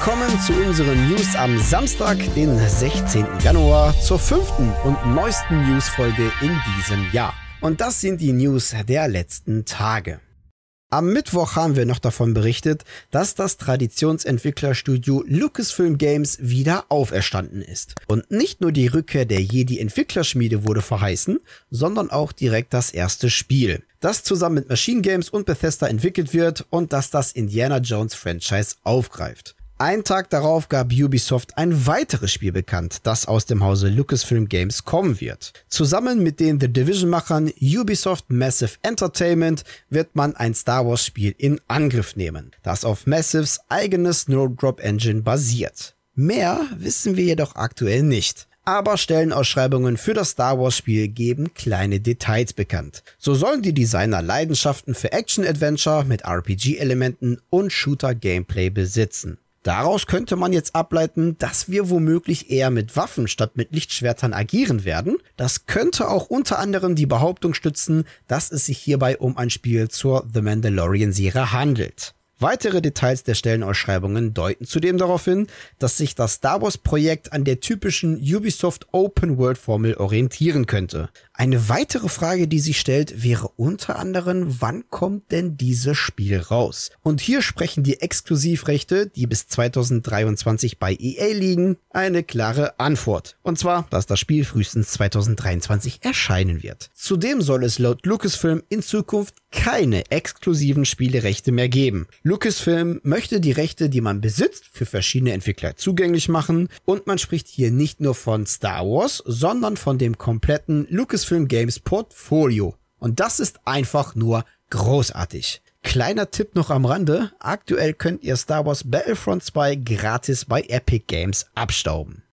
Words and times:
willkommen 0.00 0.40
zu 0.40 0.52
unseren 0.52 1.08
News 1.08 1.34
am 1.34 1.58
Samstag, 1.58 2.18
den 2.36 2.56
16. 2.56 3.26
Januar, 3.42 4.00
zur 4.00 4.20
fünften 4.20 4.72
und 4.84 4.96
neuesten 5.12 5.68
Newsfolge 5.68 6.30
in 6.40 6.56
diesem 6.76 7.04
Jahr. 7.10 7.34
Und 7.60 7.80
das 7.80 8.00
sind 8.00 8.20
die 8.20 8.32
News 8.32 8.76
der 8.86 9.08
letzten 9.08 9.64
Tage. 9.64 10.20
Am 10.88 11.12
Mittwoch 11.12 11.56
haben 11.56 11.74
wir 11.74 11.84
noch 11.84 11.98
davon 11.98 12.32
berichtet, 12.32 12.84
dass 13.10 13.34
das 13.34 13.56
Traditionsentwicklerstudio 13.56 15.24
Lucasfilm 15.26 15.98
Games 15.98 16.38
wieder 16.40 16.84
auferstanden 16.90 17.60
ist. 17.60 17.96
Und 18.06 18.30
nicht 18.30 18.60
nur 18.60 18.70
die 18.70 18.86
Rückkehr 18.86 19.24
der 19.24 19.42
Jedi 19.42 19.80
Entwicklerschmiede 19.80 20.64
wurde 20.64 20.80
verheißen, 20.80 21.40
sondern 21.70 22.08
auch 22.10 22.30
direkt 22.30 22.72
das 22.72 22.92
erste 22.92 23.30
Spiel, 23.30 23.82
das 23.98 24.22
zusammen 24.22 24.54
mit 24.54 24.68
Machine 24.68 25.02
Games 25.02 25.28
und 25.28 25.44
Bethesda 25.44 25.88
entwickelt 25.88 26.32
wird 26.32 26.66
und 26.70 26.92
das 26.92 27.10
das 27.10 27.32
Indiana 27.32 27.78
Jones 27.78 28.14
Franchise 28.14 28.76
aufgreift. 28.84 29.56
Ein 29.80 30.02
Tag 30.02 30.28
darauf 30.30 30.68
gab 30.68 30.90
Ubisoft 30.90 31.56
ein 31.56 31.86
weiteres 31.86 32.32
Spiel 32.32 32.50
bekannt, 32.50 32.98
das 33.04 33.26
aus 33.26 33.46
dem 33.46 33.62
Hause 33.62 33.88
Lucasfilm 33.88 34.48
Games 34.48 34.84
kommen 34.84 35.20
wird. 35.20 35.52
Zusammen 35.68 36.20
mit 36.20 36.40
den 36.40 36.58
The 36.58 36.66
Division-Machern 36.66 37.52
Ubisoft 37.60 38.28
Massive 38.28 38.72
Entertainment 38.82 39.62
wird 39.88 40.16
man 40.16 40.34
ein 40.34 40.54
Star 40.54 40.84
Wars 40.84 41.06
Spiel 41.06 41.32
in 41.38 41.60
Angriff 41.68 42.16
nehmen, 42.16 42.50
das 42.64 42.84
auf 42.84 43.06
Massives 43.06 43.60
eigenes 43.68 44.22
Snowdrop 44.22 44.80
Engine 44.80 45.22
basiert. 45.22 45.94
Mehr 46.16 46.60
wissen 46.76 47.14
wir 47.14 47.26
jedoch 47.26 47.54
aktuell 47.54 48.02
nicht. 48.02 48.48
Aber 48.64 48.96
Stellenausschreibungen 48.96 49.96
für 49.96 50.12
das 50.12 50.30
Star 50.30 50.58
Wars 50.58 50.76
Spiel 50.76 51.06
geben 51.06 51.54
kleine 51.54 52.00
Details 52.00 52.52
bekannt. 52.52 53.04
So 53.16 53.36
sollen 53.36 53.62
die 53.62 53.74
Designer 53.74 54.22
Leidenschaften 54.22 54.96
für 54.96 55.12
Action-Adventure 55.12 56.04
mit 56.04 56.22
RPG-Elementen 56.24 57.40
und 57.48 57.72
Shooter-Gameplay 57.72 58.70
besitzen. 58.70 59.38
Daraus 59.68 60.06
könnte 60.06 60.36
man 60.36 60.54
jetzt 60.54 60.74
ableiten, 60.74 61.36
dass 61.36 61.68
wir 61.68 61.90
womöglich 61.90 62.50
eher 62.50 62.70
mit 62.70 62.96
Waffen 62.96 63.28
statt 63.28 63.58
mit 63.58 63.70
Lichtschwertern 63.70 64.32
agieren 64.32 64.86
werden. 64.86 65.18
Das 65.36 65.66
könnte 65.66 66.08
auch 66.08 66.30
unter 66.30 66.58
anderem 66.58 66.94
die 66.94 67.04
Behauptung 67.04 67.52
stützen, 67.52 68.04
dass 68.28 68.50
es 68.50 68.64
sich 68.64 68.78
hierbei 68.78 69.18
um 69.18 69.36
ein 69.36 69.50
Spiel 69.50 69.88
zur 69.88 70.26
The 70.32 70.40
Mandalorian 70.40 71.12
Serie 71.12 71.52
handelt. 71.52 72.14
Weitere 72.40 72.80
Details 72.80 73.24
der 73.24 73.34
Stellenausschreibungen 73.34 74.32
deuten 74.32 74.64
zudem 74.64 74.96
darauf 74.96 75.24
hin, 75.24 75.48
dass 75.80 75.96
sich 75.96 76.14
das 76.14 76.34
Star 76.34 76.62
Wars 76.62 76.78
Projekt 76.78 77.32
an 77.32 77.42
der 77.42 77.58
typischen 77.58 78.16
Ubisoft 78.16 78.86
Open 78.92 79.38
World 79.38 79.58
Formel 79.58 79.94
orientieren 79.94 80.66
könnte. 80.66 81.08
Eine 81.32 81.68
weitere 81.68 82.08
Frage, 82.08 82.46
die 82.46 82.60
sich 82.60 82.78
stellt, 82.78 83.24
wäre 83.24 83.48
unter 83.56 83.98
anderem, 83.98 84.60
wann 84.60 84.84
kommt 84.88 85.32
denn 85.32 85.56
dieses 85.56 85.96
Spiel 85.96 86.38
raus? 86.38 86.90
Und 87.02 87.20
hier 87.20 87.42
sprechen 87.42 87.82
die 87.82 88.00
Exklusivrechte, 88.00 89.08
die 89.08 89.26
bis 89.26 89.48
2023 89.48 90.78
bei 90.78 90.94
EA 90.94 91.34
liegen, 91.34 91.76
eine 91.90 92.22
klare 92.22 92.78
Antwort. 92.78 93.36
Und 93.42 93.58
zwar, 93.58 93.88
dass 93.90 94.06
das 94.06 94.20
Spiel 94.20 94.44
frühestens 94.44 94.92
2023 94.92 96.00
erscheinen 96.02 96.62
wird. 96.62 96.90
Zudem 96.94 97.42
soll 97.42 97.64
es 97.64 97.80
laut 97.80 98.06
Lucasfilm 98.06 98.62
in 98.68 98.82
Zukunft 98.82 99.34
keine 99.50 100.10
exklusiven 100.10 100.84
Spielerechte 100.84 101.52
mehr 101.52 101.68
geben. 101.68 102.06
Lucasfilm 102.28 103.00
möchte 103.04 103.40
die 103.40 103.52
Rechte, 103.52 103.88
die 103.88 104.02
man 104.02 104.20
besitzt, 104.20 104.66
für 104.70 104.84
verschiedene 104.84 105.32
Entwickler 105.32 105.76
zugänglich 105.76 106.28
machen 106.28 106.68
und 106.84 107.06
man 107.06 107.16
spricht 107.16 107.48
hier 107.48 107.70
nicht 107.70 108.02
nur 108.02 108.14
von 108.14 108.44
Star 108.44 108.84
Wars, 108.84 109.22
sondern 109.24 109.78
von 109.78 109.96
dem 109.96 110.18
kompletten 110.18 110.86
Lucasfilm 110.90 111.48
Games 111.48 111.80
Portfolio. 111.80 112.74
Und 112.98 113.18
das 113.18 113.40
ist 113.40 113.60
einfach 113.64 114.14
nur 114.14 114.44
großartig. 114.68 115.62
Kleiner 115.82 116.30
Tipp 116.30 116.54
noch 116.54 116.68
am 116.68 116.84
Rande, 116.84 117.32
aktuell 117.38 117.94
könnt 117.94 118.22
ihr 118.22 118.36
Star 118.36 118.66
Wars 118.66 118.84
Battlefront 118.84 119.42
2 119.42 119.76
gratis 119.76 120.44
bei 120.44 120.60
Epic 120.68 121.04
Games 121.06 121.46
abstauben. 121.54 122.24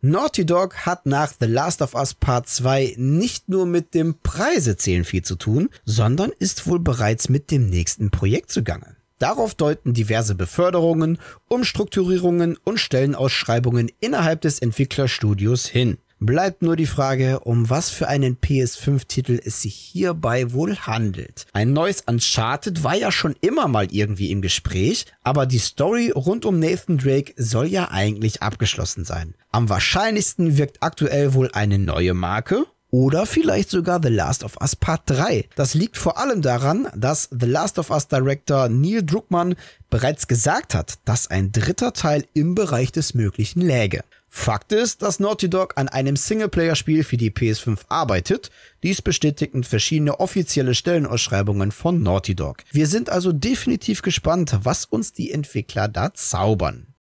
Naughty 0.00 0.46
Dog 0.46 0.86
hat 0.86 1.04
nach 1.04 1.34
The 1.38 1.46
Last 1.46 1.82
of 1.82 1.94
Us 1.94 2.14
Part 2.14 2.48
2 2.48 2.94
nicht 2.96 3.50
nur 3.50 3.66
mit 3.66 3.92
dem 3.92 4.20
Preisezählen 4.22 5.04
viel 5.04 5.22
zu 5.22 5.36
tun, 5.36 5.68
sondern 5.84 6.30
ist 6.38 6.66
wohl 6.66 6.78
bereits 6.80 7.28
mit 7.28 7.50
dem 7.50 7.68
nächsten 7.68 8.10
Projekt 8.10 8.50
zugange. 8.50 8.96
Darauf 9.22 9.54
deuten 9.54 9.94
diverse 9.94 10.34
Beförderungen, 10.34 11.16
Umstrukturierungen 11.46 12.58
und 12.64 12.80
Stellenausschreibungen 12.80 13.88
innerhalb 14.00 14.40
des 14.40 14.58
Entwicklerstudios 14.58 15.66
hin. 15.66 15.98
Bleibt 16.18 16.62
nur 16.62 16.74
die 16.74 16.86
Frage, 16.86 17.38
um 17.38 17.70
was 17.70 17.88
für 17.88 18.08
einen 18.08 18.36
PS5-Titel 18.38 19.38
es 19.44 19.62
sich 19.62 19.76
hierbei 19.76 20.52
wohl 20.52 20.76
handelt. 20.76 21.46
Ein 21.52 21.72
neues 21.72 22.00
Uncharted 22.00 22.82
war 22.82 22.96
ja 22.96 23.12
schon 23.12 23.36
immer 23.40 23.68
mal 23.68 23.86
irgendwie 23.92 24.32
im 24.32 24.42
Gespräch, 24.42 25.06
aber 25.22 25.46
die 25.46 25.58
Story 25.58 26.10
rund 26.10 26.44
um 26.44 26.58
Nathan 26.58 26.98
Drake 26.98 27.32
soll 27.36 27.66
ja 27.66 27.92
eigentlich 27.92 28.42
abgeschlossen 28.42 29.04
sein. 29.04 29.36
Am 29.52 29.68
wahrscheinlichsten 29.68 30.58
wirkt 30.58 30.78
aktuell 30.82 31.32
wohl 31.34 31.48
eine 31.52 31.78
neue 31.78 32.14
Marke 32.14 32.66
oder 32.92 33.24
vielleicht 33.26 33.70
sogar 33.70 34.00
The 34.00 34.10
Last 34.10 34.44
of 34.44 34.58
Us 34.60 34.76
Part 34.76 35.02
3. 35.06 35.48
Das 35.56 35.74
liegt 35.74 35.96
vor 35.96 36.18
allem 36.18 36.42
daran, 36.42 36.88
dass 36.94 37.28
The 37.32 37.46
Last 37.46 37.78
of 37.78 37.90
Us 37.90 38.06
Director 38.06 38.68
Neil 38.68 39.02
Druckmann 39.02 39.56
bereits 39.90 40.28
gesagt 40.28 40.74
hat, 40.74 40.98
dass 41.06 41.28
ein 41.28 41.50
dritter 41.50 41.94
Teil 41.94 42.26
im 42.34 42.54
Bereich 42.54 42.92
des 42.92 43.14
Möglichen 43.14 43.62
läge. 43.62 44.04
Fakt 44.28 44.72
ist, 44.72 45.02
dass 45.02 45.20
Naughty 45.20 45.50
Dog 45.50 45.74
an 45.76 45.88
einem 45.88 46.16
Singleplayer-Spiel 46.16 47.02
für 47.04 47.16
die 47.16 47.30
PS5 47.30 47.80
arbeitet. 47.88 48.50
Dies 48.82 49.02
bestätigen 49.02 49.64
verschiedene 49.64 50.20
offizielle 50.20 50.74
Stellenausschreibungen 50.74 51.72
von 51.72 52.02
Naughty 52.02 52.34
Dog. 52.34 52.58
Wir 52.72 52.86
sind 52.86 53.10
also 53.10 53.32
definitiv 53.32 54.00
gespannt, 54.02 54.58
was 54.62 54.84
uns 54.84 55.12
die 55.12 55.32
Entwickler 55.32 55.88
da 55.88 56.14
zaubern. 56.14 56.91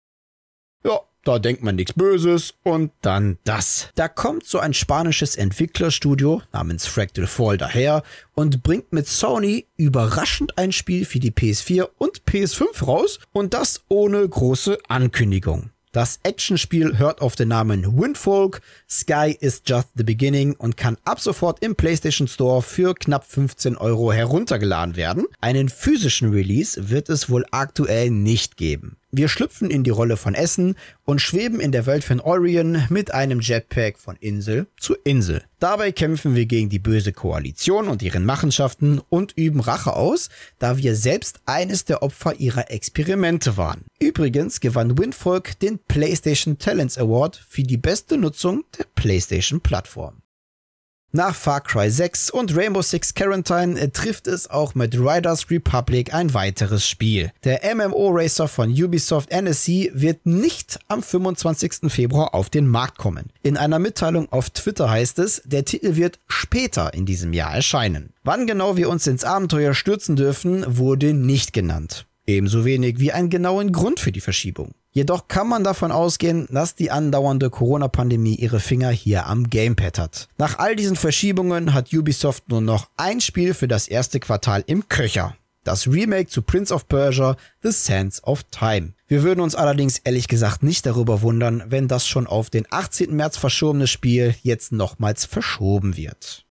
Da 1.23 1.37
denkt 1.37 1.61
man 1.61 1.75
nichts 1.75 1.93
Böses 1.93 2.55
und 2.63 2.91
dann 3.01 3.37
das. 3.43 3.89
Da 3.93 4.07
kommt 4.07 4.47
so 4.47 4.57
ein 4.57 4.73
spanisches 4.73 5.35
Entwicklerstudio 5.35 6.41
namens 6.51 6.87
Fractal 6.87 7.27
Fall 7.27 7.57
daher 7.57 8.01
und 8.33 8.63
bringt 8.63 8.91
mit 8.91 9.07
Sony 9.07 9.67
überraschend 9.77 10.57
ein 10.57 10.71
Spiel 10.71 11.05
für 11.05 11.19
die 11.19 11.31
PS4 11.31 11.89
und 11.99 12.23
PS5 12.23 12.85
raus 12.85 13.19
und 13.33 13.53
das 13.53 13.81
ohne 13.87 14.27
große 14.27 14.79
Ankündigung. 14.87 15.69
Das 15.91 16.21
Actionspiel 16.23 16.97
hört 16.97 17.21
auf 17.21 17.35
den 17.35 17.49
Namen 17.49 17.99
Windfolk, 17.99 18.61
Sky 18.89 19.35
is 19.39 19.61
just 19.65 19.89
the 19.95 20.05
beginning 20.05 20.55
und 20.55 20.77
kann 20.77 20.97
ab 21.03 21.19
sofort 21.19 21.61
im 21.61 21.75
PlayStation 21.75 22.29
Store 22.29 22.61
für 22.61 22.95
knapp 22.95 23.25
15 23.25 23.75
Euro 23.75 24.13
heruntergeladen 24.13 24.95
werden. 24.95 25.25
Einen 25.41 25.67
physischen 25.67 26.31
Release 26.31 26.89
wird 26.89 27.09
es 27.09 27.29
wohl 27.29 27.45
aktuell 27.51 28.09
nicht 28.09 28.55
geben. 28.55 28.95
Wir 29.13 29.27
schlüpfen 29.27 29.69
in 29.69 29.83
die 29.83 29.89
Rolle 29.89 30.15
von 30.15 30.35
Essen 30.35 30.75
und 31.03 31.19
schweben 31.19 31.59
in 31.59 31.73
der 31.73 31.85
Welt 31.85 32.05
von 32.05 32.21
Orion 32.21 32.85
mit 32.89 33.13
einem 33.13 33.41
Jetpack 33.41 33.99
von 33.99 34.15
Insel 34.15 34.67
zu 34.79 34.95
Insel. 35.03 35.43
Dabei 35.59 35.91
kämpfen 35.91 36.33
wir 36.33 36.45
gegen 36.45 36.69
die 36.69 36.79
böse 36.79 37.11
Koalition 37.11 37.89
und 37.89 38.01
ihren 38.01 38.23
Machenschaften 38.23 39.01
und 39.09 39.33
üben 39.35 39.59
Rache 39.59 39.97
aus, 39.97 40.29
da 40.59 40.77
wir 40.77 40.95
selbst 40.95 41.41
eines 41.45 41.83
der 41.83 42.03
Opfer 42.03 42.39
ihrer 42.39 42.71
Experimente 42.71 43.57
waren. 43.57 43.83
Übrigens 43.99 44.61
gewann 44.61 44.97
Windfolk 44.97 45.59
den 45.59 45.79
PlayStation 45.79 46.57
Talents 46.57 46.97
Award 46.97 47.35
für 47.35 47.63
die 47.63 47.77
beste 47.77 48.17
Nutzung 48.17 48.63
der 48.77 48.85
PlayStation 48.95 49.59
Plattform. 49.59 50.21
Nach 51.13 51.35
Far 51.35 51.59
Cry 51.59 51.89
6 51.89 52.29
und 52.29 52.55
Rainbow 52.55 52.81
Six 52.81 53.13
Quarantine 53.13 53.77
äh, 53.77 53.89
trifft 53.89 54.27
es 54.27 54.49
auch 54.49 54.75
mit 54.75 54.97
Riders 54.97 55.51
Republic 55.51 56.13
ein 56.13 56.33
weiteres 56.33 56.87
Spiel. 56.87 57.33
Der 57.43 57.59
MMO-Racer 57.75 58.47
von 58.47 58.71
Ubisoft 58.71 59.29
NSC 59.29 59.91
wird 59.93 60.25
nicht 60.25 60.79
am 60.87 61.03
25. 61.03 61.91
Februar 61.91 62.33
auf 62.33 62.49
den 62.49 62.65
Markt 62.65 62.97
kommen. 62.97 63.25
In 63.43 63.57
einer 63.57 63.77
Mitteilung 63.77 64.31
auf 64.31 64.51
Twitter 64.51 64.89
heißt 64.89 65.19
es, 65.19 65.41
der 65.43 65.65
Titel 65.65 65.97
wird 65.97 66.17
später 66.29 66.93
in 66.93 67.05
diesem 67.05 67.33
Jahr 67.33 67.53
erscheinen. 67.53 68.13
Wann 68.23 68.47
genau 68.47 68.77
wir 68.77 68.89
uns 68.89 69.05
ins 69.05 69.25
Abenteuer 69.25 69.73
stürzen 69.73 70.15
dürfen, 70.15 70.63
wurde 70.65 71.13
nicht 71.13 71.51
genannt. 71.51 72.05
Ebenso 72.25 72.63
wenig 72.63 72.99
wie 72.99 73.11
einen 73.11 73.29
genauen 73.29 73.73
Grund 73.73 73.99
für 73.99 74.13
die 74.13 74.21
Verschiebung. 74.21 74.71
Jedoch 74.93 75.29
kann 75.29 75.47
man 75.47 75.63
davon 75.63 75.91
ausgehen, 75.91 76.47
dass 76.51 76.75
die 76.75 76.91
andauernde 76.91 77.49
Corona-Pandemie 77.49 78.35
ihre 78.35 78.59
Finger 78.59 78.89
hier 78.89 79.25
am 79.25 79.49
Gamepad 79.49 79.97
hat. 79.97 80.27
Nach 80.37 80.59
all 80.59 80.75
diesen 80.75 80.97
Verschiebungen 80.97 81.73
hat 81.73 81.93
Ubisoft 81.93 82.49
nur 82.49 82.59
noch 82.59 82.89
ein 82.97 83.21
Spiel 83.21 83.53
für 83.53 83.69
das 83.69 83.87
erste 83.87 84.19
Quartal 84.19 84.63
im 84.67 84.89
Köcher. 84.89 85.35
Das 85.63 85.87
Remake 85.87 86.27
zu 86.27 86.41
Prince 86.41 86.73
of 86.73 86.87
Persia, 86.87 87.37
The 87.61 87.71
Sands 87.71 88.23
of 88.23 88.43
Time. 88.51 88.93
Wir 89.07 89.23
würden 89.23 89.41
uns 89.41 89.55
allerdings 89.55 89.99
ehrlich 89.99 90.27
gesagt 90.27 90.63
nicht 90.63 90.85
darüber 90.85 91.21
wundern, 91.21 91.63
wenn 91.67 91.87
das 91.87 92.07
schon 92.07 92.27
auf 92.27 92.49
den 92.49 92.65
18. 92.69 93.15
März 93.15 93.37
verschobene 93.37 93.87
Spiel 93.87 94.35
jetzt 94.41 94.71
nochmals 94.71 95.23
verschoben 95.23 95.95
wird. 95.95 96.45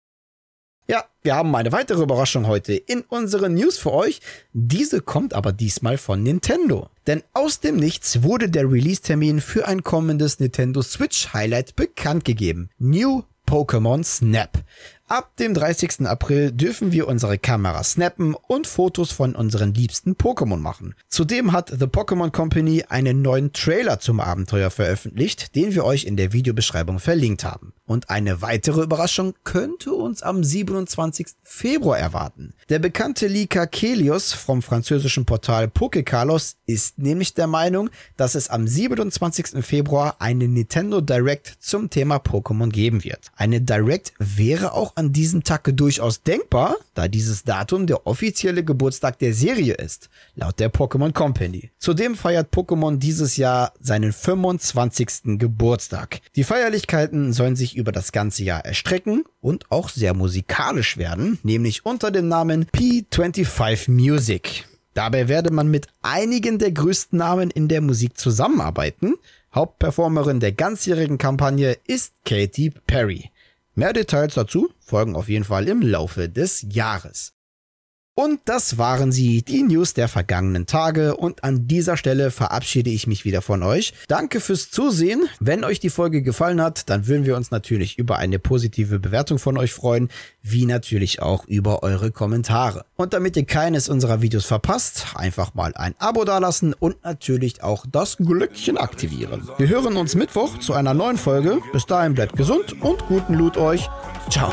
Ja, 0.90 1.04
wir 1.22 1.36
haben 1.36 1.54
eine 1.54 1.70
weitere 1.70 2.02
Überraschung 2.02 2.48
heute 2.48 2.74
in 2.74 3.02
unseren 3.02 3.54
News 3.54 3.78
für 3.78 3.92
euch. 3.92 4.20
Diese 4.52 5.00
kommt 5.00 5.34
aber 5.34 5.52
diesmal 5.52 5.98
von 5.98 6.20
Nintendo. 6.20 6.88
Denn 7.06 7.22
aus 7.32 7.60
dem 7.60 7.76
Nichts 7.76 8.24
wurde 8.24 8.50
der 8.50 8.68
Release-Termin 8.68 9.40
für 9.40 9.68
ein 9.68 9.84
kommendes 9.84 10.40
Nintendo 10.40 10.82
Switch 10.82 11.32
Highlight 11.32 11.76
bekannt 11.76 12.24
gegeben. 12.24 12.70
New 12.80 13.22
Pokémon 13.46 14.02
Snap. 14.02 14.64
Ab 15.06 15.36
dem 15.36 15.54
30. 15.54 16.06
April 16.06 16.50
dürfen 16.50 16.90
wir 16.90 17.06
unsere 17.06 17.38
Kamera 17.38 17.84
snappen 17.84 18.34
und 18.34 18.66
Fotos 18.66 19.12
von 19.12 19.36
unseren 19.36 19.74
liebsten 19.74 20.14
Pokémon 20.14 20.58
machen. 20.58 20.96
Zudem 21.08 21.52
hat 21.52 21.68
The 21.68 21.86
Pokémon 21.86 22.30
Company 22.30 22.84
einen 22.88 23.22
neuen 23.22 23.52
Trailer 23.52 24.00
zum 24.00 24.18
Abenteuer 24.18 24.70
veröffentlicht, 24.70 25.54
den 25.54 25.74
wir 25.74 25.84
euch 25.84 26.04
in 26.04 26.16
der 26.16 26.32
Videobeschreibung 26.32 26.98
verlinkt 26.98 27.44
haben. 27.44 27.74
Und 27.90 28.08
eine 28.08 28.40
weitere 28.40 28.82
Überraschung 28.82 29.34
könnte 29.42 29.92
uns 29.92 30.22
am 30.22 30.44
27. 30.44 31.26
Februar 31.42 31.98
erwarten. 31.98 32.54
Der 32.68 32.78
bekannte 32.78 33.26
Leaker 33.26 33.66
Kelios 33.66 34.32
vom 34.32 34.62
französischen 34.62 35.24
Portal 35.24 35.64
Pokécarlos 35.64 36.54
ist 36.66 37.00
nämlich 37.00 37.34
der 37.34 37.48
Meinung, 37.48 37.90
dass 38.16 38.36
es 38.36 38.48
am 38.48 38.68
27. 38.68 39.64
Februar 39.64 40.14
eine 40.20 40.46
Nintendo 40.46 41.00
Direct 41.00 41.56
zum 41.58 41.90
Thema 41.90 42.18
Pokémon 42.18 42.70
geben 42.70 43.02
wird. 43.02 43.32
Eine 43.34 43.60
Direct 43.60 44.12
wäre 44.20 44.74
auch 44.74 44.94
an 44.94 45.12
diesem 45.12 45.42
Tag 45.42 45.68
durchaus 45.76 46.22
denkbar, 46.22 46.76
da 47.00 47.08
dieses 47.08 47.44
Datum 47.44 47.86
der 47.86 48.06
offizielle 48.06 48.62
Geburtstag 48.62 49.18
der 49.20 49.32
Serie 49.32 49.72
ist, 49.72 50.10
laut 50.34 50.60
der 50.60 50.70
Pokémon 50.70 51.14
Company. 51.14 51.70
Zudem 51.78 52.14
feiert 52.14 52.52
Pokémon 52.52 52.98
dieses 52.98 53.38
Jahr 53.38 53.72
seinen 53.80 54.12
25. 54.12 55.38
Geburtstag. 55.38 56.20
Die 56.36 56.44
Feierlichkeiten 56.44 57.32
sollen 57.32 57.56
sich 57.56 57.74
über 57.74 57.90
das 57.90 58.12
ganze 58.12 58.44
Jahr 58.44 58.66
erstrecken 58.66 59.24
und 59.40 59.70
auch 59.72 59.88
sehr 59.88 60.12
musikalisch 60.12 60.98
werden, 60.98 61.38
nämlich 61.42 61.86
unter 61.86 62.10
dem 62.10 62.28
Namen 62.28 62.66
P25 62.66 63.90
Music. 63.90 64.66
Dabei 64.92 65.28
werde 65.28 65.50
man 65.50 65.70
mit 65.70 65.86
einigen 66.02 66.58
der 66.58 66.72
größten 66.72 67.18
Namen 67.18 67.50
in 67.50 67.68
der 67.68 67.80
Musik 67.80 68.18
zusammenarbeiten. 68.18 69.14
Hauptperformerin 69.54 70.40
der 70.40 70.52
ganzjährigen 70.52 71.16
Kampagne 71.16 71.78
ist 71.86 72.12
Katy 72.26 72.74
Perry. 72.86 73.30
Mehr 73.74 73.92
Details 73.92 74.34
dazu 74.34 74.72
folgen 74.80 75.14
auf 75.14 75.28
jeden 75.28 75.44
Fall 75.44 75.68
im 75.68 75.80
Laufe 75.80 76.28
des 76.28 76.66
Jahres. 76.68 77.34
Und 78.22 78.40
das 78.44 78.76
waren 78.76 79.12
sie, 79.12 79.40
die 79.40 79.62
News 79.62 79.94
der 79.94 80.06
vergangenen 80.06 80.66
Tage. 80.66 81.16
Und 81.16 81.42
an 81.42 81.66
dieser 81.66 81.96
Stelle 81.96 82.30
verabschiede 82.30 82.90
ich 82.90 83.06
mich 83.06 83.24
wieder 83.24 83.40
von 83.40 83.62
euch. 83.62 83.94
Danke 84.08 84.40
fürs 84.40 84.70
Zusehen. 84.70 85.26
Wenn 85.38 85.64
euch 85.64 85.80
die 85.80 85.88
Folge 85.88 86.20
gefallen 86.20 86.60
hat, 86.60 86.90
dann 86.90 87.06
würden 87.06 87.24
wir 87.24 87.34
uns 87.34 87.50
natürlich 87.50 87.96
über 87.96 88.18
eine 88.18 88.38
positive 88.38 88.98
Bewertung 88.98 89.38
von 89.38 89.56
euch 89.56 89.72
freuen, 89.72 90.10
wie 90.42 90.66
natürlich 90.66 91.22
auch 91.22 91.46
über 91.46 91.82
eure 91.82 92.10
Kommentare. 92.10 92.84
Und 92.96 93.14
damit 93.14 93.38
ihr 93.38 93.46
keines 93.46 93.88
unserer 93.88 94.20
Videos 94.20 94.44
verpasst, 94.44 95.06
einfach 95.14 95.54
mal 95.54 95.72
ein 95.74 95.94
Abo 95.98 96.26
dalassen 96.26 96.74
und 96.74 97.02
natürlich 97.02 97.62
auch 97.62 97.86
das 97.90 98.18
Glöckchen 98.18 98.76
aktivieren. 98.76 99.48
Wir 99.56 99.70
hören 99.70 99.96
uns 99.96 100.14
Mittwoch 100.14 100.58
zu 100.58 100.74
einer 100.74 100.92
neuen 100.92 101.16
Folge. 101.16 101.60
Bis 101.72 101.86
dahin 101.86 102.12
bleibt 102.12 102.36
gesund 102.36 102.82
und 102.82 103.06
guten 103.06 103.32
Loot 103.32 103.56
euch. 103.56 103.88
Ciao. 104.28 104.52